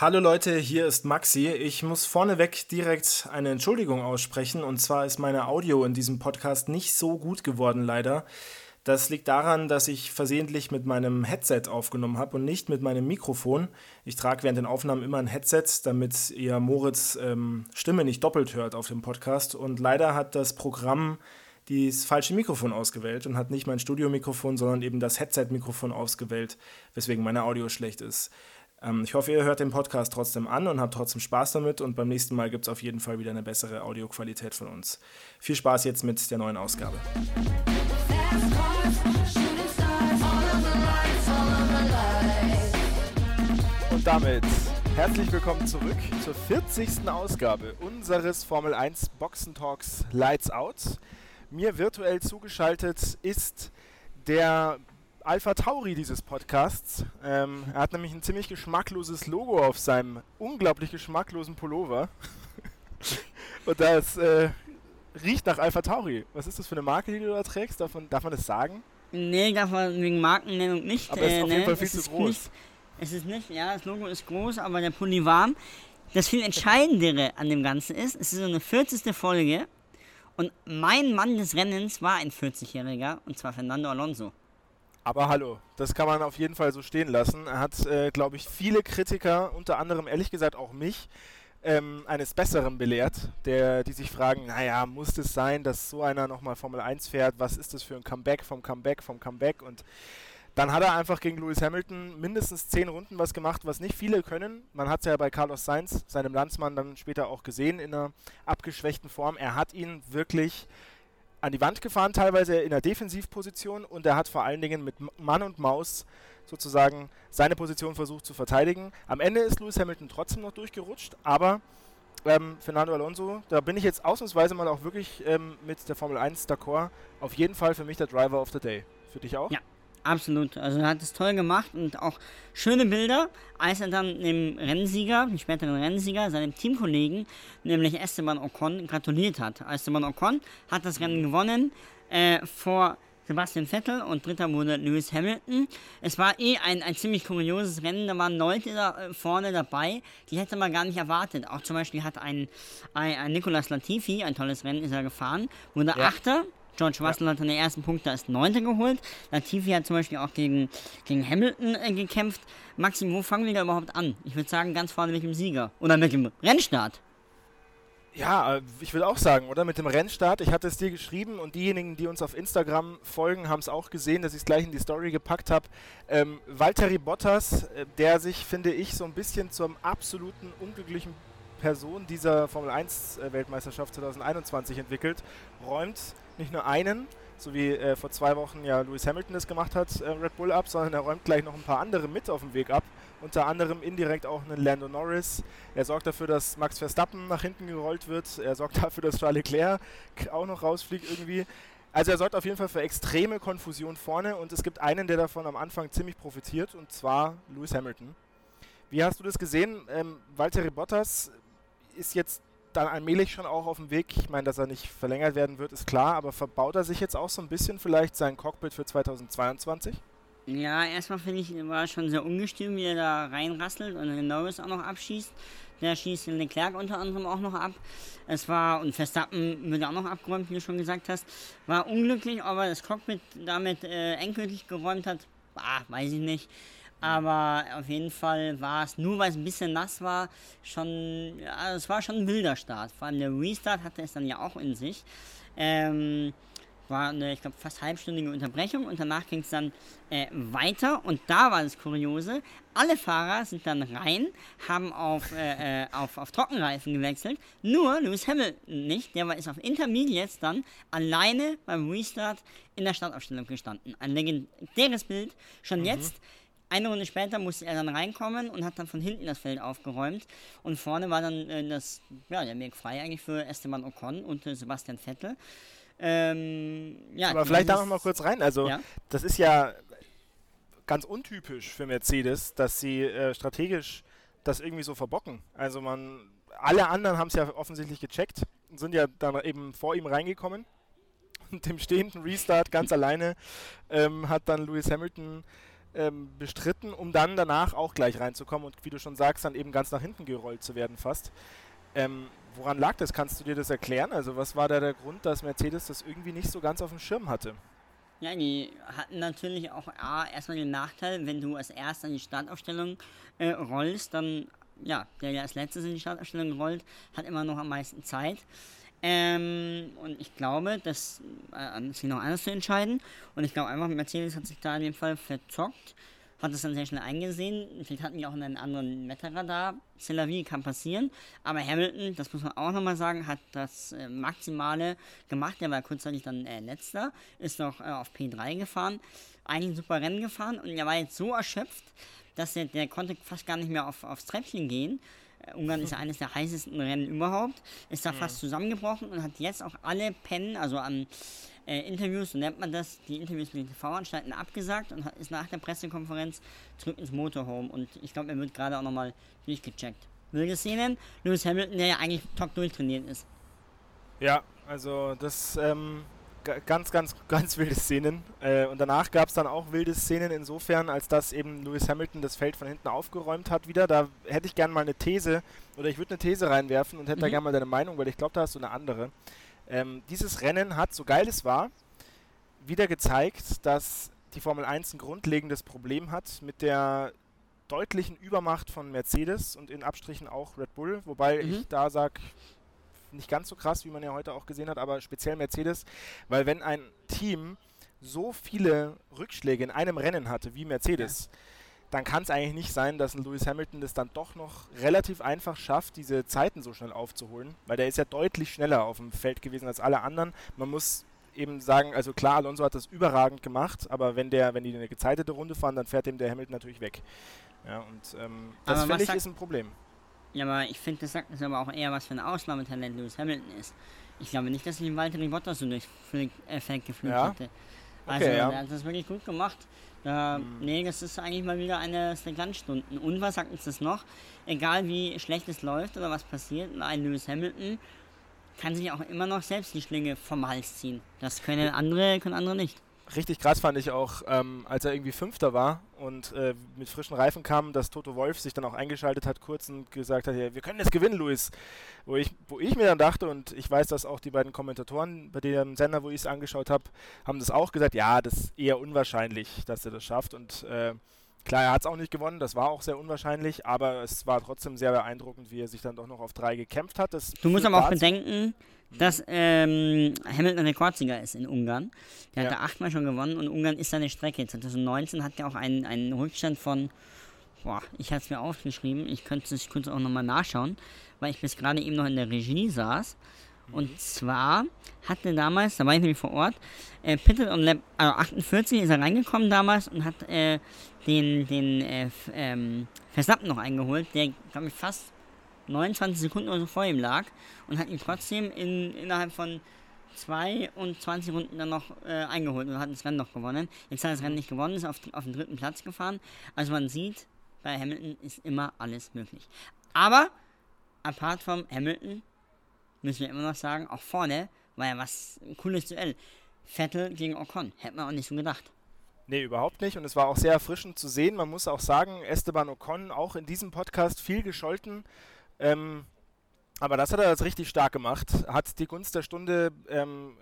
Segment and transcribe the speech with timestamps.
[0.00, 1.48] Hallo Leute, hier ist Maxi.
[1.48, 4.62] Ich muss vorneweg direkt eine Entschuldigung aussprechen.
[4.62, 8.24] Und zwar ist meine Audio in diesem Podcast nicht so gut geworden, leider.
[8.84, 13.08] Das liegt daran, dass ich versehentlich mit meinem Headset aufgenommen habe und nicht mit meinem
[13.08, 13.66] Mikrofon.
[14.04, 18.54] Ich trage während den Aufnahmen immer ein Headset, damit ihr Moritz ähm, Stimme nicht doppelt
[18.54, 19.56] hört auf dem Podcast.
[19.56, 21.18] Und leider hat das Programm
[21.68, 26.56] das falsche Mikrofon ausgewählt und hat nicht mein Studiomikrofon, sondern eben das Headset-Mikrofon ausgewählt,
[26.94, 28.30] weswegen meine Audio schlecht ist.
[28.82, 31.94] Ähm, ich hoffe, ihr hört den Podcast trotzdem an und habt trotzdem Spaß damit und
[31.94, 35.00] beim nächsten Mal gibt es auf jeden Fall wieder eine bessere Audioqualität von uns.
[35.38, 36.96] Viel Spaß jetzt mit der neuen Ausgabe.
[43.90, 44.44] Und damit
[44.94, 47.08] herzlich willkommen zurück zur 40.
[47.08, 50.98] Ausgabe unseres Formel 1 Boxen Talks Lights Out.
[51.50, 53.72] Mir virtuell zugeschaltet ist
[54.26, 54.78] der
[55.24, 57.04] Alpha Tauri dieses Podcasts.
[57.24, 62.08] Ähm, er hat nämlich ein ziemlich geschmackloses Logo auf seinem unglaublich geschmacklosen Pullover.
[63.66, 64.50] Und das äh,
[65.22, 66.24] riecht nach Alpha Tauri.
[66.32, 67.80] Was ist das für eine Marke, die du da trägst?
[67.80, 68.82] Darf man, darf man das sagen?
[69.12, 71.10] Nee, darf man wegen Markennennung nicht.
[71.10, 71.64] Aber es ist auf äh, jeden ne?
[71.64, 72.26] Fall viel zu groß.
[72.26, 72.50] Nicht,
[73.00, 75.56] es ist nicht, ja, das Logo ist groß, aber der Pulli warm.
[76.14, 79.14] Das viel Entscheidendere an dem Ganzen ist, es ist so eine 40.
[79.14, 79.66] Folge
[80.36, 84.32] und mein Mann des Rennens war ein 40-Jähriger und zwar Fernando Alonso.
[85.08, 87.46] Aber hallo, das kann man auf jeden Fall so stehen lassen.
[87.46, 91.08] Er hat, äh, glaube ich, viele Kritiker, unter anderem ehrlich gesagt auch mich,
[91.62, 96.28] ähm, eines Besseren belehrt, der, die sich fragen, naja, muss es sein, dass so einer
[96.28, 97.36] nochmal Formel 1 fährt?
[97.38, 99.62] Was ist das für ein Comeback vom Comeback vom Comeback?
[99.62, 99.82] Und
[100.54, 104.22] dann hat er einfach gegen Lewis Hamilton mindestens zehn Runden was gemacht, was nicht viele
[104.22, 104.64] können.
[104.74, 108.12] Man hat es ja bei Carlos Sainz, seinem Landsmann, dann später auch gesehen in einer
[108.44, 109.38] abgeschwächten Form.
[109.38, 110.68] Er hat ihn wirklich
[111.40, 114.94] an die Wand gefahren, teilweise in der Defensivposition und er hat vor allen Dingen mit
[115.18, 116.04] Mann und Maus
[116.46, 118.92] sozusagen seine Position versucht zu verteidigen.
[119.06, 121.60] Am Ende ist Lewis Hamilton trotzdem noch durchgerutscht, aber
[122.24, 126.16] ähm, Fernando Alonso, da bin ich jetzt ausnahmsweise mal auch wirklich ähm, mit der Formel
[126.16, 126.90] 1 d'accord.
[127.20, 128.84] Auf jeden Fall für mich der Driver of the Day.
[129.12, 129.50] Für dich auch?
[129.50, 129.60] Ja.
[130.08, 130.56] Absolut.
[130.56, 132.18] Also er hat es toll gemacht und auch
[132.54, 137.26] schöne Bilder, als er dann dem Rennsieger, dem späteren Rennsieger, seinem Teamkollegen,
[137.62, 139.60] nämlich Esteban Ocon, gratuliert hat.
[139.70, 141.72] Esteban Ocon hat das Rennen gewonnen
[142.08, 145.68] äh, vor Sebastian Vettel und dritter wurde Lewis Hamilton.
[146.00, 150.02] Es war eh ein, ein ziemlich kurioses Rennen, da waren Leute da äh, vorne dabei,
[150.30, 151.46] die hätte man gar nicht erwartet.
[151.46, 152.48] Auch zum Beispiel hat ein,
[152.94, 156.06] ein, ein Nicolas Latifi, ein tolles Rennen ist er gefahren, wurde Ja.
[156.06, 156.44] Achter.
[156.78, 159.00] George Russell hat an den ersten Punkte als Neunter geholt.
[159.32, 160.70] Latifi hat zum Beispiel auch gegen,
[161.04, 162.40] gegen Hamilton äh, gekämpft.
[162.76, 164.16] Maxim, wo fangen wir da überhaupt an?
[164.24, 165.72] Ich würde sagen, ganz vorne mit dem Sieger.
[165.80, 167.00] Oder mit dem Rennstart.
[168.14, 169.64] Ja, äh, ich würde auch sagen, oder?
[169.64, 170.40] Mit dem Rennstart.
[170.40, 173.90] Ich hatte es dir geschrieben und diejenigen, die uns auf Instagram folgen, haben es auch
[173.90, 175.66] gesehen, dass ich es gleich in die Story gepackt habe.
[176.08, 181.12] Ähm, Valtteri Bottas, äh, der sich, finde ich, so ein bisschen zum absoluten unglücklichen
[181.60, 185.24] Person dieser Formel 1 äh, Weltmeisterschaft 2021 entwickelt,
[185.66, 185.98] räumt
[186.38, 187.06] nicht nur einen,
[187.36, 190.52] so wie äh, vor zwei Wochen ja Lewis Hamilton das gemacht hat, äh, Red Bull
[190.52, 192.84] ab, sondern er räumt gleich noch ein paar andere mit auf dem Weg ab.
[193.20, 195.42] Unter anderem indirekt auch einen Lando Norris.
[195.74, 198.38] Er sorgt dafür, dass Max Verstappen nach hinten gerollt wird.
[198.38, 199.80] Er sorgt dafür, dass Charles Leclerc
[200.30, 201.46] auch noch rausfliegt irgendwie.
[201.92, 205.16] Also er sorgt auf jeden Fall für extreme Konfusion vorne und es gibt einen, der
[205.16, 208.14] davon am Anfang ziemlich profitiert und zwar Lewis Hamilton.
[208.90, 209.80] Wie hast du das gesehen?
[209.90, 211.30] Ähm, Valtteri Bottas
[211.96, 212.40] ist jetzt
[212.78, 214.16] dann allmählich schon auch auf dem Weg.
[214.16, 217.16] Ich meine, dass er nicht verlängert werden wird, ist klar, aber verbaut er sich jetzt
[217.16, 219.96] auch so ein bisschen vielleicht sein Cockpit für 2022?
[220.46, 224.60] Ja, erstmal finde ich, war schon sehr ungestüm, wie er da reinrasselt und den Norris
[224.60, 225.30] auch noch abschießt.
[225.80, 227.72] Der schießt den Leclerc unter anderem auch noch ab.
[228.26, 231.26] Es war, und Verstappen wird auch noch abgeräumt, wie du schon gesagt hast.
[231.66, 236.48] War unglücklich, ob er das Cockpit damit äh, endgültig geräumt hat, ah, weiß ich nicht.
[237.00, 240.28] Aber auf jeden Fall war es, nur weil es ein bisschen nass war,
[240.62, 242.90] schon, ja, es war schon ein wilder Start.
[242.92, 245.04] Vor allem der Restart hatte es dann ja auch in sich.
[245.56, 246.32] Ähm,
[246.88, 249.72] war eine, ich glaube, fast halbstündige Unterbrechung und danach ging es dann
[250.10, 252.42] äh, weiter und da war das Kuriose.
[252.74, 254.28] Alle Fahrer sind dann rein,
[254.68, 259.48] haben auf, äh, äh, auf, auf Trockenreifen gewechselt, nur Lewis Hamilton nicht, der war ist
[259.48, 262.38] auf Intermediates dann alleine beim Restart
[262.76, 263.94] in der Startaufstellung gestanden.
[263.98, 266.20] Ein legendäres Bild, schon jetzt.
[266.70, 270.26] Eine Runde später musste er dann reinkommen und hat dann von hinten das Feld aufgeräumt.
[270.62, 274.46] Und vorne war dann äh, das, ja, der Weg frei eigentlich für Esteban Ocon und
[274.46, 275.36] äh, Sebastian Vettel.
[275.98, 278.42] Ähm, ja, Aber vielleicht da noch mal kurz rein.
[278.42, 278.80] Also, Ja.
[279.08, 279.72] das ist ja
[280.86, 284.04] ganz untypisch für Mercedes, dass sie äh, strategisch
[284.44, 285.42] das irgendwie so verbocken.
[285.54, 286.20] Also, man,
[286.58, 290.64] alle anderen haben es ja offensichtlich gecheckt und sind ja dann eben vor ihm reingekommen.
[291.50, 293.34] Und dem stehenden Restart ganz alleine
[293.88, 295.44] ähm, hat dann Lewis Hamilton
[295.94, 299.72] ähm, bestritten, um dann danach auch gleich reinzukommen und wie du schon sagst, dann eben
[299.72, 301.32] ganz nach hinten gerollt zu werden fast.
[301.94, 303.12] Ähm, woran lag das?
[303.12, 304.12] Kannst du dir das erklären?
[304.12, 306.98] Also was war da der Grund, dass Mercedes das irgendwie nicht so ganz auf dem
[306.98, 307.54] Schirm hatte?
[308.20, 312.20] Ja, die hatten natürlich auch A, erstmal den Nachteil, wenn du als erster in die
[312.20, 312.98] Startaufstellung
[313.38, 314.48] äh, rollst, dann,
[314.82, 316.84] ja, der, der als letztes in die Startaufstellung rollt,
[317.16, 318.38] hat immer noch am meisten Zeit.
[319.02, 321.20] Ähm, und ich glaube, dass
[321.52, 323.00] äh, es noch anders zu entscheiden.
[323.34, 325.94] Und ich glaube einfach, Mercedes hat sich da in dem Fall verzockt,
[326.42, 327.68] hat es dann sehr schnell eingesehen.
[327.84, 329.74] Vielleicht hatten die auch einen anderen Wetterradar.
[329.98, 331.10] Cellavi kann passieren.
[331.44, 334.96] Aber Hamilton, das muss man auch nochmal sagen, hat das äh, Maximale
[335.28, 335.60] gemacht.
[335.60, 339.00] Der war kurzzeitig dann äh, letzter, ist noch äh, auf P3 gefahren.
[339.44, 341.84] Eigentlich ein super Rennen gefahren und er war jetzt so erschöpft,
[342.34, 345.00] dass er, der konnte fast gar nicht mehr auf, aufs Treppchen gehen.
[345.54, 349.62] Ungarn ist ja eines der heißesten Rennen überhaupt, ist da fast zusammengebrochen und hat jetzt
[349.62, 351.06] auch alle Pennen, also an
[351.66, 355.30] äh, Interviews, so nennt man das, die Interviews mit den TV-Anstalten abgesagt und hat, ist
[355.30, 356.40] nach der Pressekonferenz
[356.78, 359.12] zurück ins Motorhome und ich glaube, er wird gerade auch nochmal
[359.46, 360.06] durchgecheckt.
[360.32, 363.26] Wilde Szenen, Lewis Hamilton, der ja eigentlich top durchtrainiert ist.
[364.20, 366.04] Ja, also das ähm,
[366.66, 368.22] ganz, ganz, ganz wilde Szenen.
[368.40, 372.22] Äh, und danach gab es dann auch wilde Szenen insofern, als dass eben Lewis Hamilton
[372.22, 373.86] das Feld von hinten aufgeräumt hat wieder.
[373.86, 375.42] Da hätte ich gerne mal eine These,
[375.76, 377.22] oder ich würde eine These reinwerfen und hätte mhm.
[377.22, 379.10] da gerne mal deine Meinung, weil ich glaube, da hast du eine andere.
[379.68, 381.70] Ähm, dieses Rennen hat, so geil es war,
[382.66, 387.12] wieder gezeigt, dass die Formel 1 ein grundlegendes Problem hat mit der
[387.68, 391.52] deutlichen Übermacht von Mercedes und in Abstrichen auch Red Bull, wobei mhm.
[391.52, 392.14] ich da sage,
[393.12, 395.84] nicht ganz so krass, wie man ja heute auch gesehen hat, aber speziell Mercedes,
[396.28, 397.56] weil wenn ein Team
[398.00, 401.38] so viele Rückschläge in einem Rennen hatte wie Mercedes, ja.
[401.90, 405.20] dann kann es eigentlich nicht sein, dass ein Lewis Hamilton das dann doch noch relativ
[405.20, 409.12] einfach schafft, diese Zeiten so schnell aufzuholen, weil der ist ja deutlich schneller auf dem
[409.12, 410.32] Feld gewesen als alle anderen.
[410.56, 414.64] Man muss eben sagen, also klar, Alonso hat das überragend gemacht, aber wenn der, wenn
[414.64, 417.02] die eine gezeitete Runde fahren, dann fährt dem der Hamilton natürlich weg.
[417.66, 419.70] Ja, und ähm, das finde ich ist ein Problem.
[420.34, 423.18] Ja, aber ich finde, das sagt das aber auch eher, was für ein Ausnahmetalent Lewis
[423.18, 423.74] Hamilton ist.
[424.20, 427.30] Ich glaube nicht, dass ich Walter Bottas so durch äh, Feld geflügt ja.
[427.30, 427.48] hätte.
[428.06, 428.50] Also, okay, ja.
[428.50, 429.58] er hat das wirklich gut gemacht.
[430.04, 430.58] Äh, mhm.
[430.60, 432.98] Nee, das ist eigentlich mal wieder eine der Glanzstunden.
[432.98, 434.04] Und was sagt uns das noch?
[434.46, 437.78] Egal wie schlecht es läuft oder was passiert, ein Lewis Hamilton
[438.58, 441.00] kann sich auch immer noch selbst die Schlinge vom Hals ziehen.
[441.20, 442.76] Das können andere, können andere nicht
[443.16, 447.16] richtig krass fand ich auch, ähm, als er irgendwie Fünfter war und äh, mit frischen
[447.16, 450.54] Reifen kam, dass Toto Wolf sich dann auch eingeschaltet hat, kurz und gesagt hat, ja,
[450.54, 451.50] wir können das gewinnen, Luis.
[452.06, 455.30] Wo ich, wo ich mir dann dachte, und ich weiß, dass auch die beiden Kommentatoren
[455.30, 456.84] bei dem Sender, wo ich es angeschaut habe,
[457.24, 460.34] haben das auch gesagt, ja, das ist eher unwahrscheinlich, dass er das schafft.
[460.34, 460.94] Und äh,
[461.48, 464.40] klar, er hat es auch nicht gewonnen, das war auch sehr unwahrscheinlich, aber es war
[464.40, 467.14] trotzdem sehr beeindruckend, wie er sich dann doch noch auf drei gekämpft hat.
[467.14, 468.54] Das du musst aber auch bedenken,
[468.96, 471.90] dass ähm, Hamilton Rekordsieger ist in Ungarn.
[472.34, 472.50] Der ja.
[472.50, 474.46] hat da achtmal schon gewonnen und Ungarn ist seine Strecke.
[474.46, 476.90] 2019 hat er auch einen, einen Rückstand von,
[477.64, 480.76] boah, ich hatte es mir aufgeschrieben, ich könnte es kurz auch nochmal nachschauen,
[481.20, 483.16] weil ich bis gerade eben noch in der Regie saß.
[483.72, 483.98] Und mhm.
[483.98, 484.64] zwar
[485.06, 486.54] hatte damals, da war ich nämlich vor Ort,
[487.02, 490.58] äh, Pitted und Lab, also 48 ist er reingekommen damals und hat äh,
[491.08, 495.12] den, den äh, ähm, Verstappen noch eingeholt, der, glaube ich, fast
[495.66, 497.24] 29 Sekunden oder so vor ihm lag
[497.66, 499.60] und hat ihn trotzdem in, innerhalb von
[500.14, 503.68] 22 Runden dann noch äh, eingeholt und hat das Rennen noch gewonnen.
[503.88, 506.20] Jetzt hat das Rennen nicht gewonnen, ist auf, auf den dritten Platz gefahren.
[506.54, 507.26] Also man sieht,
[507.62, 509.48] bei Hamilton ist immer alles möglich.
[509.94, 510.30] Aber,
[511.02, 512.22] apart vom Hamilton,
[513.02, 516.14] müssen wir immer noch sagen, auch vorne war ja was ein cooles Duell.
[516.66, 518.64] Vettel gegen Ocon, hätte man auch nicht so gedacht.
[519.28, 519.98] Nee, überhaupt nicht.
[519.98, 521.36] Und es war auch sehr erfrischend zu sehen.
[521.36, 525.04] Man muss auch sagen, Esteban Ocon auch in diesem Podcast viel gescholten.
[525.58, 526.06] Ähm,
[526.80, 528.46] aber das hat er jetzt richtig stark gemacht.
[528.48, 530.34] Hat die Gunst der Stunde ähm,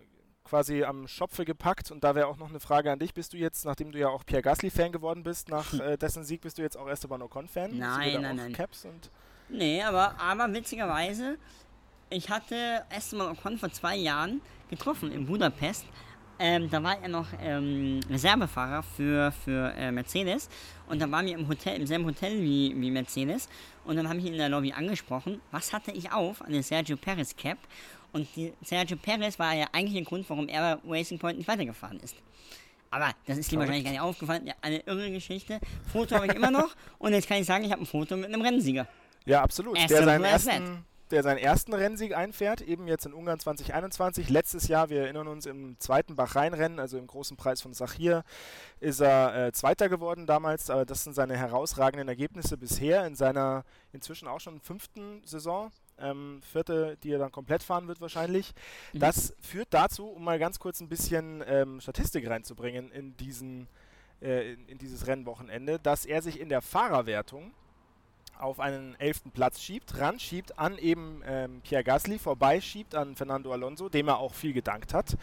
[0.44, 1.90] quasi am Schopfe gepackt.
[1.90, 3.12] Und da wäre auch noch eine Frage an dich.
[3.12, 6.42] Bist du jetzt, nachdem du ja auch Pierre Gasly-Fan geworden bist, nach äh, dessen Sieg,
[6.42, 7.76] bist du jetzt auch Esteban Ocon-Fan?
[7.76, 8.52] Nein, nein, nein.
[8.52, 9.10] Caps und
[9.48, 11.38] nee, aber, aber witzigerweise,
[12.08, 14.40] ich hatte Esteban Ocon vor zwei Jahren
[14.70, 15.86] getroffen in Budapest
[16.38, 20.48] ähm, da war er noch ähm, Reservefahrer für, für äh, Mercedes
[20.88, 23.48] und da waren wir im Hotel, im selben Hotel wie, wie Mercedes
[23.84, 26.42] und dann habe ich ihn in der Lobby angesprochen, was hatte ich auf?
[26.42, 27.58] Eine Sergio Perez Cap
[28.12, 32.00] und die Sergio Perez war ja eigentlich der Grund, warum er Racing Point nicht weitergefahren
[32.00, 32.16] ist.
[32.90, 34.46] Aber das ist ihm wahrscheinlich gar nicht aufgefallen.
[34.46, 35.60] Ja, eine irre Geschichte.
[35.92, 38.26] Foto habe ich immer noch und jetzt kann ich sagen, ich habe ein Foto mit
[38.26, 38.86] einem Rennsieger.
[39.24, 39.76] Ja, absolut.
[39.76, 44.28] Der seinen ersten, der seinen ersten Rennsieg einfährt, eben jetzt in Ungarn 2021.
[44.28, 48.24] Letztes Jahr, wir erinnern uns, im zweiten Bach-Rhein-Rennen, also im großen Preis von Sachir,
[48.80, 50.70] ist er äh, Zweiter geworden damals.
[50.70, 55.70] Aber das sind seine herausragenden Ergebnisse bisher in seiner inzwischen auch schon fünften Saison.
[55.98, 58.52] Ähm, vierte, die er dann komplett fahren wird wahrscheinlich.
[58.92, 58.98] Mhm.
[58.98, 63.66] Das führt dazu, um mal ganz kurz ein bisschen ähm, Statistik reinzubringen in diesen
[64.20, 67.52] äh, in, in dieses Rennwochenende, dass er sich in der Fahrerwertung
[68.40, 73.88] auf einen elften Platz schiebt, ranschiebt an eben ähm, Pierre Gasly, vorbeischiebt an Fernando Alonso,
[73.88, 75.16] dem er auch viel gedankt hat.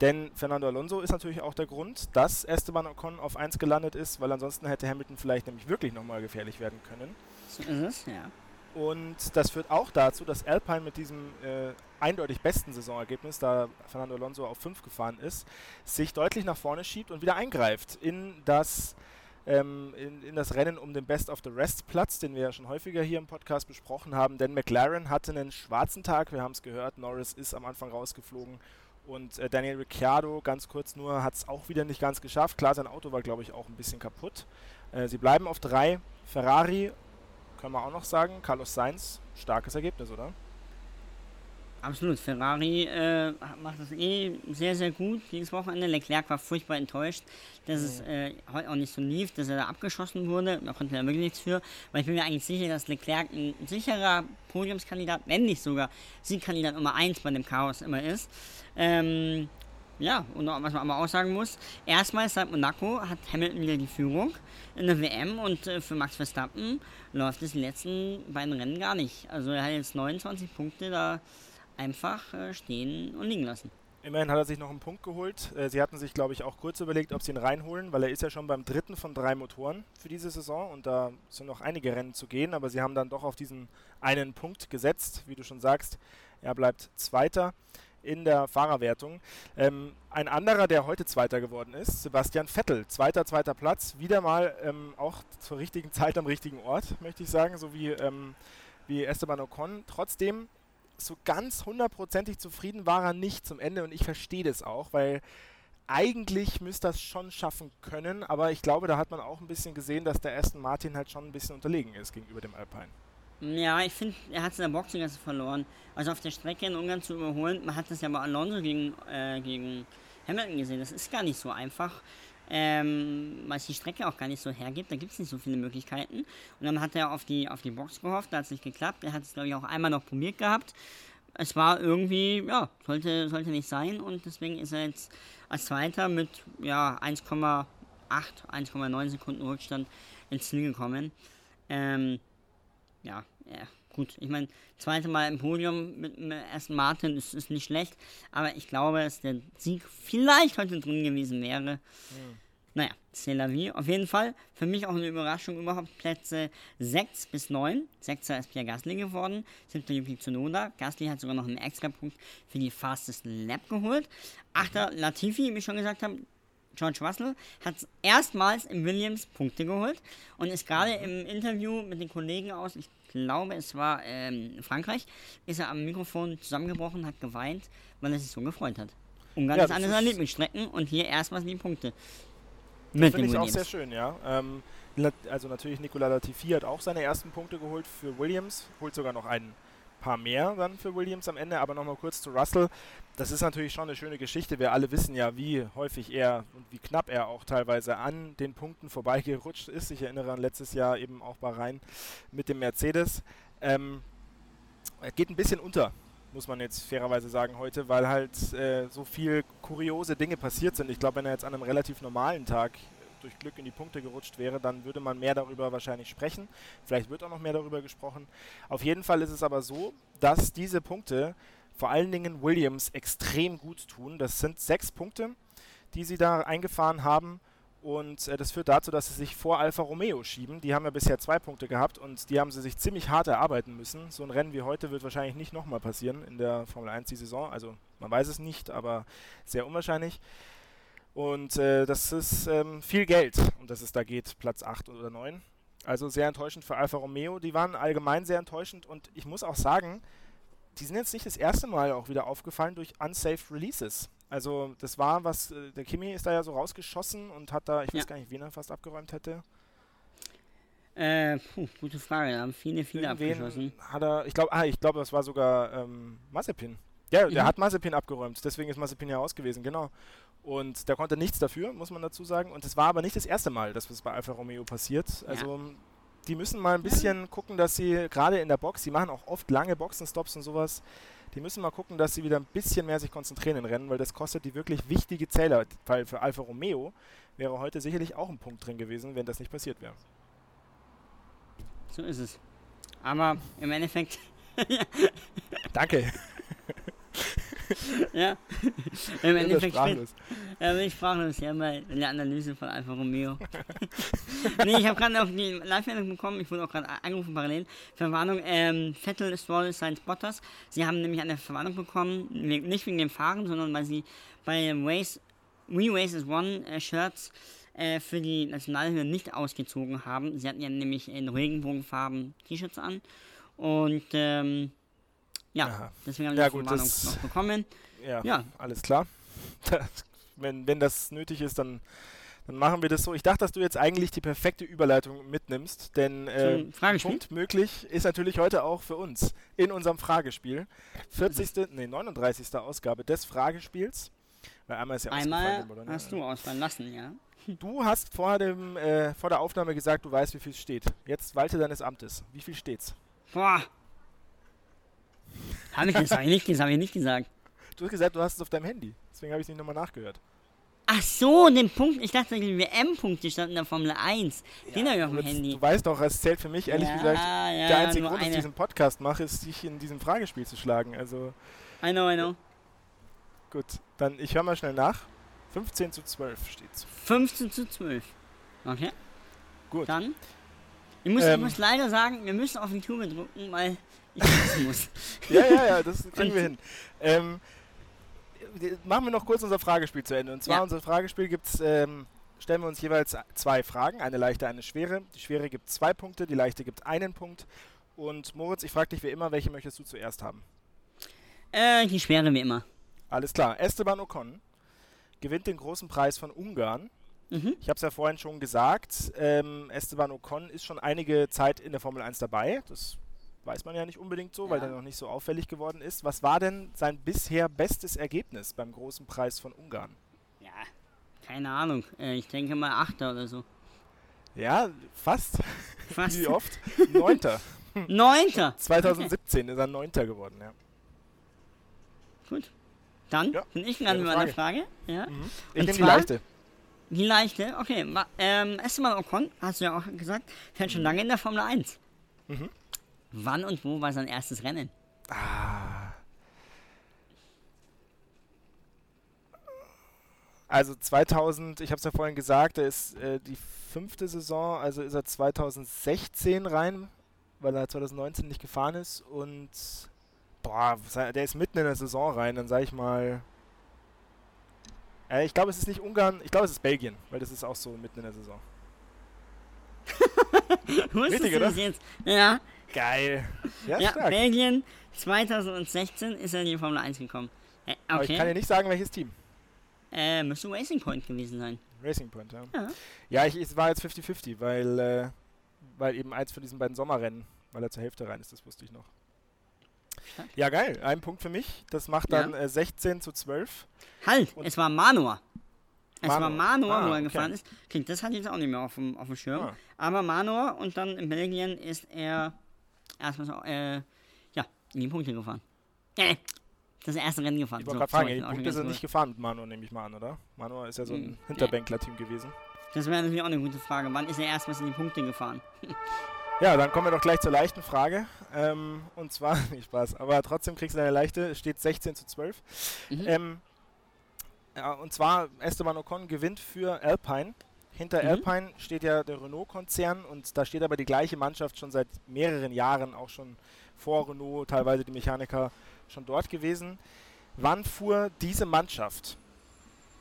[0.00, 4.20] Denn Fernando Alonso ist natürlich auch der Grund, dass Esteban Ocon auf 1 gelandet ist,
[4.20, 7.14] weil ansonsten hätte Hamilton vielleicht nämlich wirklich nochmal gefährlich werden können.
[7.48, 8.30] So ist es, ja.
[8.74, 14.14] Und das führt auch dazu, dass Alpine mit diesem äh, eindeutig besten Saisonergebnis, da Fernando
[14.14, 15.46] Alonso auf 5 gefahren ist,
[15.84, 18.94] sich deutlich nach vorne schiebt und wieder eingreift in das
[19.50, 22.52] ähm, in, in, das Rennen um den Best of the Rest Platz, den wir ja
[22.52, 24.38] schon häufiger hier im Podcast besprochen haben.
[24.38, 28.60] Denn McLaren hatte einen schwarzen Tag, wir haben es gehört, Norris ist am Anfang rausgeflogen
[29.06, 32.58] und äh, Daniel Ricciardo, ganz kurz nur, hat es auch wieder nicht ganz geschafft.
[32.58, 34.46] Klar, sein Auto war, glaube ich, auch ein bisschen kaputt.
[34.92, 35.98] Äh, sie bleiben auf drei.
[36.26, 36.92] Ferrari,
[37.60, 40.32] können wir auch noch sagen, Carlos Sainz, starkes Ergebnis, oder?
[41.82, 42.18] Absolut.
[42.18, 43.32] Ferrari äh,
[43.62, 45.86] macht das eh sehr, sehr gut dieses Wochenende.
[45.86, 47.22] Leclerc war furchtbar enttäuscht,
[47.66, 50.60] dass es äh, heute auch nicht so lief, dass er da abgeschossen wurde.
[50.62, 51.62] Da konnte er wirklich nichts für.
[51.92, 55.88] Weil ich bin mir eigentlich sicher, dass Leclerc ein sicherer Podiumskandidat, wenn nicht sogar
[56.22, 58.28] Siegkandidat Nummer 1 bei dem Chaos immer ist.
[58.76, 59.48] Ähm,
[59.98, 63.86] ja, und was man aber auch sagen muss, erstmals seit Monaco hat Hamilton wieder die
[63.86, 64.34] Führung
[64.76, 66.80] in der WM und äh, für Max Verstappen
[67.12, 69.28] läuft es die letzten beiden Rennen gar nicht.
[69.30, 71.20] Also er hat jetzt 29 Punkte da
[71.80, 73.70] einfach äh, stehen und liegen lassen.
[74.02, 75.54] Immerhin hat er sich noch einen Punkt geholt.
[75.56, 78.10] Äh, sie hatten sich, glaube ich, auch kurz überlegt, ob sie ihn reinholen, weil er
[78.10, 81.60] ist ja schon beim dritten von drei Motoren für diese Saison und da sind noch
[81.60, 83.68] einige Rennen zu gehen, aber sie haben dann doch auf diesen
[84.00, 85.98] einen Punkt gesetzt, wie du schon sagst.
[86.42, 87.52] Er bleibt Zweiter
[88.02, 89.20] in der Fahrerwertung.
[89.56, 92.86] Ähm, ein anderer, der heute Zweiter geworden ist, Sebastian Vettel.
[92.88, 93.96] Zweiter, zweiter Platz.
[93.98, 97.88] Wieder mal ähm, auch zur richtigen Zeit am richtigen Ort, möchte ich sagen, so wie,
[97.88, 98.34] ähm,
[98.86, 99.84] wie Esteban Ocon.
[99.86, 100.48] Trotzdem
[101.06, 105.20] so ganz hundertprozentig zufrieden war er nicht zum Ende und ich verstehe das auch, weil
[105.86, 109.74] eigentlich müsste das schon schaffen können, aber ich glaube, da hat man auch ein bisschen
[109.74, 112.88] gesehen, dass der Aston Martin halt schon ein bisschen unterlegen ist gegenüber dem Alpine.
[113.40, 115.66] Ja, ich finde, er hat es in der Boxengasse verloren.
[115.94, 118.94] Also auf der Strecke in Ungarn zu überholen, man hat das ja bei Alonso gegen,
[119.10, 119.86] äh, gegen
[120.28, 122.02] Hamilton gesehen, das ist gar nicht so einfach
[122.50, 124.90] ähm, weil es die Strecke auch gar nicht so hergibt.
[124.90, 126.18] Da gibt es nicht so viele Möglichkeiten.
[126.58, 129.04] Und dann hat er auf die, auf die Box gehofft, da hat es nicht geklappt.
[129.04, 130.74] Er hat es, glaube ich, auch einmal noch probiert gehabt.
[131.34, 135.12] Es war irgendwie, ja, sollte, sollte nicht sein und deswegen ist er jetzt
[135.48, 136.28] als Zweiter mit
[136.60, 137.64] ja, 1,8,
[138.10, 139.86] 1,9 Sekunden Rückstand
[140.28, 141.12] ins Ziel gekommen.
[141.68, 142.18] Ähm,
[143.04, 144.16] ja, ja, gut.
[144.20, 147.96] Ich meine, zweite Mal im Podium mit dem ersten Martin ist, ist nicht schlecht,
[148.32, 151.74] aber ich glaube, dass der Sieg vielleicht heute drin gewesen wäre.
[151.74, 152.38] Mhm.
[152.72, 153.72] Naja, c'est la vie.
[153.72, 157.82] Auf jeden Fall für mich auch eine Überraschung überhaupt Plätze 6 bis 9.
[158.00, 160.72] Sechster ist Pierre Gasly geworden, siebter Yuki Tsunoda.
[160.78, 162.16] Gasly hat sogar noch einen Extrapunkt
[162.48, 164.08] für die Fastest Lap geholt.
[164.52, 166.20] Achter Latifi, wie ich schon gesagt habe,
[166.76, 170.00] George Russell hat erstmals im Williams Punkte geholt
[170.38, 175.06] und ist gerade im Interview mit den Kollegen aus, ich glaube, es war ähm, Frankreich,
[175.46, 177.68] ist er am Mikrofon zusammengebrochen, hat geweint,
[178.00, 178.88] weil er sich so gefreut hat.
[179.34, 181.92] Ungarn ja, ist eine seiner Lieblingsstrecken und hier erstmals die Punkte.
[182.92, 184.16] Das finde ich auch sehr schön, ja.
[184.24, 184.62] Ähm,
[185.30, 189.24] also natürlich Nicola Latifi hat auch seine ersten Punkte geholt für Williams, holt sogar noch
[189.24, 189.54] einen
[190.00, 192.68] paar mehr dann für Williams am Ende, aber nochmal kurz zu Russell.
[193.16, 194.58] Das ist natürlich schon eine schöne Geschichte.
[194.58, 198.54] Wir alle wissen ja, wie häufig er und wie knapp er auch teilweise an den
[198.54, 199.90] Punkten vorbeigerutscht ist.
[199.90, 201.80] Ich erinnere an letztes Jahr eben auch Bahrain
[202.32, 203.22] mit dem Mercedes.
[203.60, 204.02] Ähm,
[205.02, 205.92] er geht ein bisschen unter,
[206.32, 210.90] muss man jetzt fairerweise sagen heute, weil halt äh, so viel kuriose Dinge passiert sind.
[210.90, 212.72] Ich glaube, wenn er jetzt an einem relativ normalen Tag
[213.20, 216.48] durch Glück in die Punkte gerutscht wäre, dann würde man mehr darüber wahrscheinlich sprechen.
[216.86, 218.26] Vielleicht wird auch noch mehr darüber gesprochen.
[218.68, 221.34] Auf jeden Fall ist es aber so, dass diese Punkte
[221.80, 224.18] vor allen Dingen Williams extrem gut tun.
[224.18, 225.30] Das sind sechs Punkte,
[225.94, 227.40] die sie da eingefahren haben.
[227.80, 230.60] Und äh, das führt dazu, dass sie sich vor Alfa Romeo schieben.
[230.60, 233.74] Die haben ja bisher zwei Punkte gehabt und die haben sie sich ziemlich hart erarbeiten
[233.74, 234.10] müssen.
[234.10, 237.16] So ein Rennen wie heute wird wahrscheinlich nicht nochmal passieren in der Formel 1 die
[237.16, 237.50] Saison.
[237.50, 239.06] Also man weiß es nicht, aber
[239.46, 240.20] sehr unwahrscheinlich.
[241.14, 245.08] Und äh, das ist ähm, viel Geld, um das es da geht, Platz 8 oder
[245.08, 245.40] 9.
[245.86, 247.38] Also sehr enttäuschend für Alfa Romeo.
[247.38, 250.02] Die waren allgemein sehr enttäuschend und ich muss auch sagen,
[250.78, 254.08] die sind jetzt nicht das erste Mal auch wieder aufgefallen durch unsafe Releases.
[254.28, 257.82] Also das war was, äh, der Kimi ist da ja so rausgeschossen und hat da,
[257.82, 257.98] ich ja.
[257.98, 259.42] weiß gar nicht, wen er fast abgeräumt hätte.
[260.94, 263.72] Äh, puh, gute Frage, da haben viele, viele Irgendwen abgeschossen.
[263.78, 266.78] Hat er, ich glaube, ah, ich glaube, das war sogar ähm, Mazepin.
[267.10, 267.46] Ja, der mhm.
[267.46, 269.90] hat Mazepin abgeräumt, deswegen ist Mazepin ja aus gewesen, genau.
[270.42, 272.52] Und der konnte nichts dafür, muss man dazu sagen.
[272.52, 275.06] Und es war aber nicht das erste Mal, dass es bei Alfa Romeo passiert.
[275.26, 275.74] Also ja.
[276.28, 279.26] Die müssen mal ein bisschen gucken, dass sie gerade in der Box, die machen auch
[279.26, 280.82] oft lange Boxenstops und sowas,
[281.34, 283.98] die müssen mal gucken, dass sie wieder ein bisschen mehr sich konzentrieren in Rennen, weil
[283.98, 285.64] das kostet die wirklich wichtige Zähler.
[285.86, 286.92] Weil für Alfa Romeo
[287.36, 289.94] wäre heute sicherlich auch ein Punkt drin gewesen, wenn das nicht passiert wäre.
[291.92, 292.38] So ist es.
[293.02, 294.18] Aber im Endeffekt.
[295.72, 296.12] Danke.
[298.12, 298.36] ja.
[299.22, 299.74] Im Endeffekt.
[299.74, 300.14] Sprachlos.
[300.58, 303.38] Ja, bin ich sprachlos, ja, bei der Analyse von Alfa Romeo.
[304.64, 307.66] nee, ich habe gerade noch die Live-Meldung bekommen, ich wurde auch gerade angerufen parallel.
[307.94, 310.40] Verwarnung, ähm, Vettel, Stroll, Science Spotters.
[310.68, 314.04] Sie haben nämlich eine Verwarnung bekommen, nicht wegen dem Fahren, sondern weil sie
[314.44, 315.20] bei Race,
[315.68, 317.32] We Race is One äh, Shirts
[317.74, 320.38] äh, für die Nationalhymne nicht ausgezogen haben.
[320.38, 323.00] Sie hatten ja nämlich in Regenbogenfarben T-Shirts an.
[323.56, 324.72] Und ähm,
[325.52, 325.92] ja, Aha.
[326.06, 327.64] deswegen haben wir ja, die Verwarnung noch bekommen.
[328.06, 329.06] Ja, ja, alles klar.
[330.36, 331.80] wenn, wenn das nötig ist, dann,
[332.46, 333.14] dann machen wir das so.
[333.14, 336.64] Ich dachte, dass du jetzt eigentlich die perfekte Überleitung mitnimmst, denn äh,
[337.02, 340.66] Punkt möglich ist natürlich heute auch für uns in unserem Fragespiel.
[341.10, 341.70] 40.
[341.72, 342.54] nee, 39.
[342.56, 344.10] Ausgabe des Fragespiels.
[344.66, 347.12] Weil einmal ist ja Einmal hast du ausfallen lassen, ja.
[347.46, 350.84] Du hast vor, dem, äh, vor der Aufnahme gesagt, du weißt, wie viel steht.
[351.06, 352.22] Jetzt walte deines Amtes.
[352.32, 352.94] Wie viel steht's?
[353.32, 353.62] Boah.
[355.72, 357.26] Habe ich gesagt, nicht gesagt, habe ich nicht gesagt.
[357.76, 358.94] Du hast gesagt, du hast es auf deinem Handy.
[359.10, 360.20] Deswegen habe ich es nicht nochmal nachgehört.
[360.86, 362.02] Ach so, den Punkt.
[362.02, 364.42] Ich dachte, die WM-Punkte standen in der Formel 1.
[364.66, 365.52] Ja, den habe ich auf dem Handy.
[365.52, 368.28] Du weißt doch, es zählt für mich, ehrlich ja, gesagt, ja, der einzige Grund, dass
[368.28, 370.96] ich diesen Podcast mache, ist, dich in diesem Fragespiel zu schlagen.
[370.96, 371.32] Also.
[371.82, 372.34] I know, I know.
[373.50, 373.66] Gut,
[373.98, 375.00] dann ich höre mal schnell nach.
[375.52, 376.86] 15 zu 12 steht's.
[377.04, 378.04] 15 zu 12.
[378.64, 378.90] Okay.
[379.70, 379.88] Gut.
[379.88, 380.14] Dann.
[381.04, 383.76] Ich muss, ähm, ich muss leider sagen, wir müssen auf die Tube drücken, weil
[384.64, 384.88] muss.
[385.28, 386.58] ja, ja, ja, das kriegen wir hin.
[387.00, 387.40] Ähm,
[388.84, 390.32] machen wir noch kurz unser Fragespiel zu Ende.
[390.32, 390.62] Und zwar ja.
[390.62, 392.06] unser Fragespiel gibt's, ähm,
[392.38, 395.02] stellen wir uns jeweils zwei Fragen, eine leichte, eine schwere.
[395.14, 397.46] Die schwere gibt zwei Punkte, die leichte gibt einen Punkt.
[397.96, 400.42] Und Moritz, ich frage dich wie immer, welche möchtest du zuerst haben?
[401.52, 402.64] Äh, die schwere wie immer.
[403.08, 403.58] Alles klar.
[403.60, 404.40] Esteban Ocon
[405.20, 406.90] gewinnt den großen Preis von Ungarn.
[407.28, 407.56] Mhm.
[407.60, 411.72] Ich habe es ja vorhin schon gesagt, ähm, Esteban Ocon ist schon einige Zeit in
[411.72, 412.62] der Formel 1 dabei.
[412.68, 412.96] Das
[413.44, 414.50] weiß man ja nicht unbedingt so, ja.
[414.50, 416.04] weil er noch nicht so auffällig geworden ist.
[416.04, 419.96] Was war denn sein bisher bestes Ergebnis beim großen Preis von Ungarn?
[420.40, 420.50] Ja,
[421.26, 421.84] keine Ahnung.
[421.98, 423.44] Äh, ich denke mal Achter oder so.
[424.34, 425.38] Ja, fast.
[425.90, 426.20] Fast.
[426.20, 426.60] Wie oft?
[426.92, 427.40] Neunter.
[427.88, 428.54] Neunter?
[428.56, 429.52] 2017 okay.
[429.52, 430.52] ist er Neunter geworden, ja.
[432.28, 432.48] Gut.
[433.10, 434.66] Dann ja, bin ich dran mit meiner Frage.
[434.86, 435.06] Ja.
[435.08, 435.30] Mhm.
[435.52, 436.20] Ich nehme die leichte.
[436.90, 437.84] Die leichte, okay.
[438.18, 440.84] Ähm, Esteban Ocon, hast du ja auch gesagt, fährt schon mhm.
[440.84, 441.78] lange in der Formel 1.
[442.28, 442.48] Mhm.
[443.12, 444.70] Wann und wo war sein erstes Rennen?
[445.08, 445.92] Ah.
[450.48, 453.36] Also 2000, ich habe es ja vorhin gesagt, da ist äh, die
[453.72, 456.88] fünfte Saison, also ist er 2016 rein,
[457.38, 459.48] weil er 2019 nicht gefahren ist und
[460.42, 463.22] boah, der ist mitten in der Saison rein, dann sage ich mal.
[465.08, 467.44] Äh, ich glaube, es ist nicht Ungarn, ich glaube, es ist Belgien, weil das ist
[467.44, 468.40] auch so mitten in der Saison.
[470.94, 471.52] Richtig, oder?
[472.04, 472.40] Ja.
[472.72, 473.28] Geil.
[473.66, 477.30] Ja, ja Belgien 2016 ist er in die Formel 1 gekommen.
[477.66, 477.78] Äh, okay.
[477.88, 479.10] Aber ich kann dir nicht sagen, welches Team.
[479.92, 481.58] Äh, müsste Racing Point gewesen sein.
[481.82, 482.44] Racing Point, ja.
[482.54, 482.68] Ja,
[483.08, 485.08] ja ich, es war jetzt 50-50, weil, äh,
[485.78, 488.64] weil eben eins von diesen beiden Sommerrennen, weil er zur Hälfte rein ist, das wusste
[488.64, 488.84] ich noch.
[490.34, 490.80] Ja, geil.
[490.82, 491.64] Ein Punkt für mich.
[491.70, 492.40] Das macht dann ja.
[492.40, 493.66] äh, 16 zu 12.
[494.06, 495.20] Halt, Und es war Manor.
[496.00, 496.22] Es Manor.
[496.22, 497.02] war Manor, ah, wo er okay.
[497.04, 497.46] gefahren ist.
[497.68, 499.42] Klingt, das hatte ich jetzt auch nicht mehr auf dem, auf dem Schirm.
[499.42, 499.56] Ah.
[499.76, 502.32] Aber Manor und dann in Belgien ist er
[502.98, 503.76] erstmal so, äh,
[504.32, 505.40] ja, in die Punkte gefahren.
[505.96, 506.16] Äh,
[506.84, 507.60] das erste Rennen gefahren.
[507.60, 509.70] Ich wollte so, gerade fragen, die Punkte ist er nicht gefahren mit Manor, nehme ich
[509.70, 510.18] mal an, oder?
[510.36, 512.32] Manor ist ja so ein hm, Hinterbänkler-Team gewesen.
[512.72, 513.92] Das wäre natürlich auch eine gute Frage.
[513.92, 515.40] Wann ist er erstmals in die Punkte gefahren?
[516.40, 518.06] Ja, dann kommen wir doch gleich zur leichten Frage.
[518.34, 522.42] Ähm, und zwar, nicht Spaß, aber trotzdem kriegst du eine leichte, steht 16 zu 12.
[522.88, 523.04] Mhm.
[523.06, 523.40] Ähm,
[524.56, 527.34] ja, und zwar Esteban Ocon gewinnt für Alpine.
[527.80, 528.08] Hinter mhm.
[528.10, 532.52] Alpine steht ja der Renault-Konzern und da steht aber die gleiche Mannschaft schon seit mehreren
[532.52, 533.38] Jahren, auch schon
[533.74, 535.50] vor Renault, teilweise die Mechaniker
[535.88, 536.78] schon dort gewesen.
[537.38, 539.16] Wann fuhr diese Mannschaft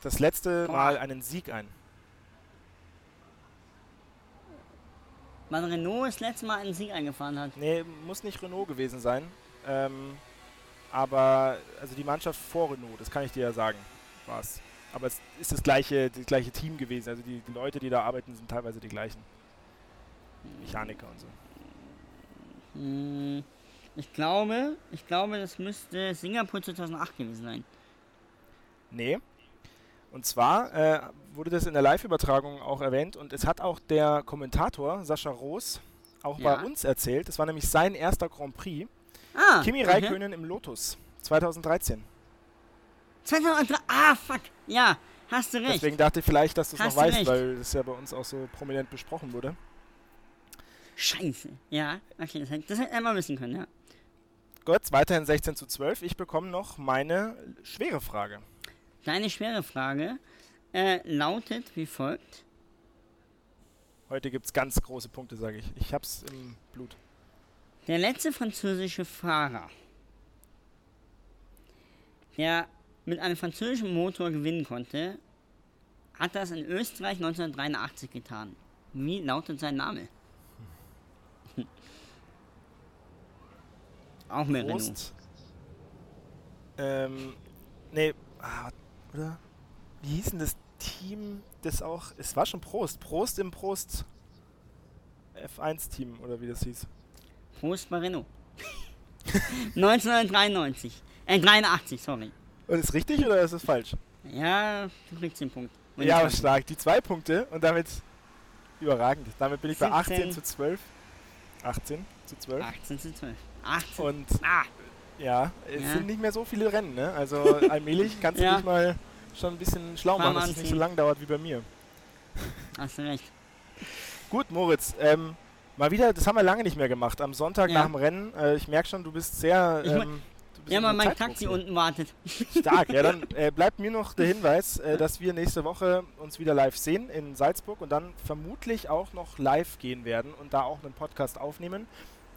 [0.01, 1.69] das letzte Mal einen Sieg ein?
[5.49, 7.55] Wann Renault das letzte Mal einen Sieg eingefahren hat.
[7.55, 9.23] Nee, muss nicht Renault gewesen sein.
[9.65, 10.17] Ähm,
[10.91, 13.77] aber, also die Mannschaft vor Renault, das kann ich dir ja sagen,
[14.27, 14.59] war es.
[14.93, 17.09] Aber es ist das gleiche, das gleiche Team gewesen.
[17.09, 19.21] Also die, die Leute, die da arbeiten, sind teilweise die gleichen.
[20.61, 21.27] Mechaniker und so.
[22.75, 23.43] Hm,
[23.95, 27.63] ich glaube, ich glaube, das müsste Singapur 2008 gewesen sein.
[28.91, 29.19] Nee,
[30.11, 31.01] und zwar äh,
[31.33, 35.79] wurde das in der Live-Übertragung auch erwähnt und es hat auch der Kommentator Sascha Roos
[36.23, 36.55] auch Ja.
[36.55, 37.27] bei uns erzählt.
[37.27, 38.89] Das war nämlich sein erster Grand Prix.
[39.35, 39.91] Ah, Kimi okay.
[39.93, 42.03] Räikkönen im Lotus 2013.
[43.29, 43.75] 2003.
[43.87, 44.41] Ah, fuck.
[44.67, 44.97] Ja,
[45.29, 45.75] hast du recht.
[45.75, 47.27] Deswegen dachte ich vielleicht, dass du es noch weißt, recht.
[47.27, 49.55] weil es ja bei uns auch so prominent besprochen wurde.
[50.95, 51.49] Scheiße.
[51.69, 53.67] Ja, okay, das hätte das hätte er mal wissen können, ja.
[54.65, 56.01] Gut, weiterhin 16 zu 12.
[56.01, 58.39] Ich bekomme noch meine schwere Frage.
[59.05, 60.17] Deine schwere Frage
[60.73, 62.43] äh, lautet wie folgt.
[64.09, 65.65] Heute gibt es ganz große Punkte, sage ich.
[65.75, 66.95] Ich hab's im Blut.
[67.87, 69.69] Der letzte französische Fahrer,
[72.37, 72.67] der
[73.09, 75.17] mit einem französischen Motor gewinnen konnte,
[76.13, 78.55] hat das in Österreich 1983 getan.
[78.93, 80.07] Wie lautet sein Name?
[84.29, 84.83] Auch mehr Renault.
[84.83, 85.13] Prost.
[86.77, 87.33] Ähm,
[87.91, 88.69] nee, ah,
[89.13, 89.39] oder?
[90.03, 94.05] Wie hieß denn das Team, das auch, es war schon Prost, Prost im Prost
[95.35, 96.87] F1-Team, oder wie das hieß.
[97.59, 98.25] Prost bei Renault.
[99.75, 100.93] 1993.
[101.25, 102.31] Äh, 83, sorry.
[102.69, 103.95] Und ist richtig oder ist es falsch?
[104.31, 105.73] Ja, du kriegst den Punkt.
[105.97, 106.65] Und ja, aber stark.
[106.67, 107.87] Die zwei Punkte und damit
[108.79, 109.27] überragend.
[109.39, 110.31] Damit bin ich bei 18 17.
[110.33, 110.79] zu 12.
[111.63, 112.63] 18 zu 12.
[112.63, 113.35] 18 zu 12.
[113.65, 114.05] 18.
[114.05, 114.63] Und ah,
[115.17, 115.93] ja, es Ja.
[115.93, 117.11] sind nicht mehr so viele Rennen, ne?
[117.13, 118.55] Also allmählich kannst du Ja.
[118.55, 118.95] dich mal
[119.37, 120.77] schon ein bisschen schlau machen, dass es nicht so anziehen.
[120.77, 121.61] lang dauert wie bei mir.
[122.77, 123.23] hast du recht.
[124.29, 125.35] Gut, Moritz, ähm,
[125.75, 127.19] mal wieder, das haben wir lange nicht mehr gemacht.
[127.19, 127.79] Am Sonntag Ja.
[127.79, 129.81] nach dem Rennen, äh, ich merke schon, du bist sehr.
[129.85, 130.21] Ähm,
[130.67, 131.51] Ja, mal mein Taxi hier.
[131.51, 132.13] unten wartet.
[132.57, 136.39] Stark, ja, dann äh, bleibt mir noch der Hinweis, äh, dass wir nächste Woche uns
[136.39, 140.63] wieder live sehen in Salzburg und dann vermutlich auch noch live gehen werden und da
[140.63, 141.87] auch einen Podcast aufnehmen.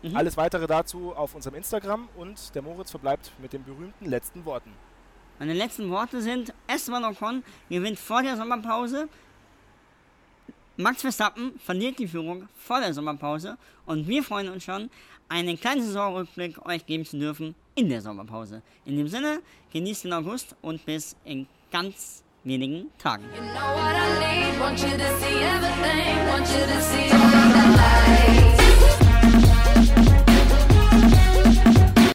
[0.02, 0.16] Mhm.
[0.16, 4.72] Alles weitere dazu auf unserem Instagram und der Moritz verbleibt mit den berühmten letzten Worten.
[5.38, 9.08] Meine letzten Worte sind: Esteban Ocon gewinnt vor der Sommerpause.
[10.76, 13.58] Max Verstappen verliert die Führung vor der Sommerpause.
[13.84, 14.90] Und wir freuen uns schon,
[15.32, 18.62] einen kleinen Saisonrückblick euch geben zu dürfen in der Sommerpause.
[18.84, 19.40] In dem Sinne,
[19.72, 23.24] genießt den August und bis in ganz wenigen Tagen.
[23.34, 23.40] You
[28.28, 28.51] know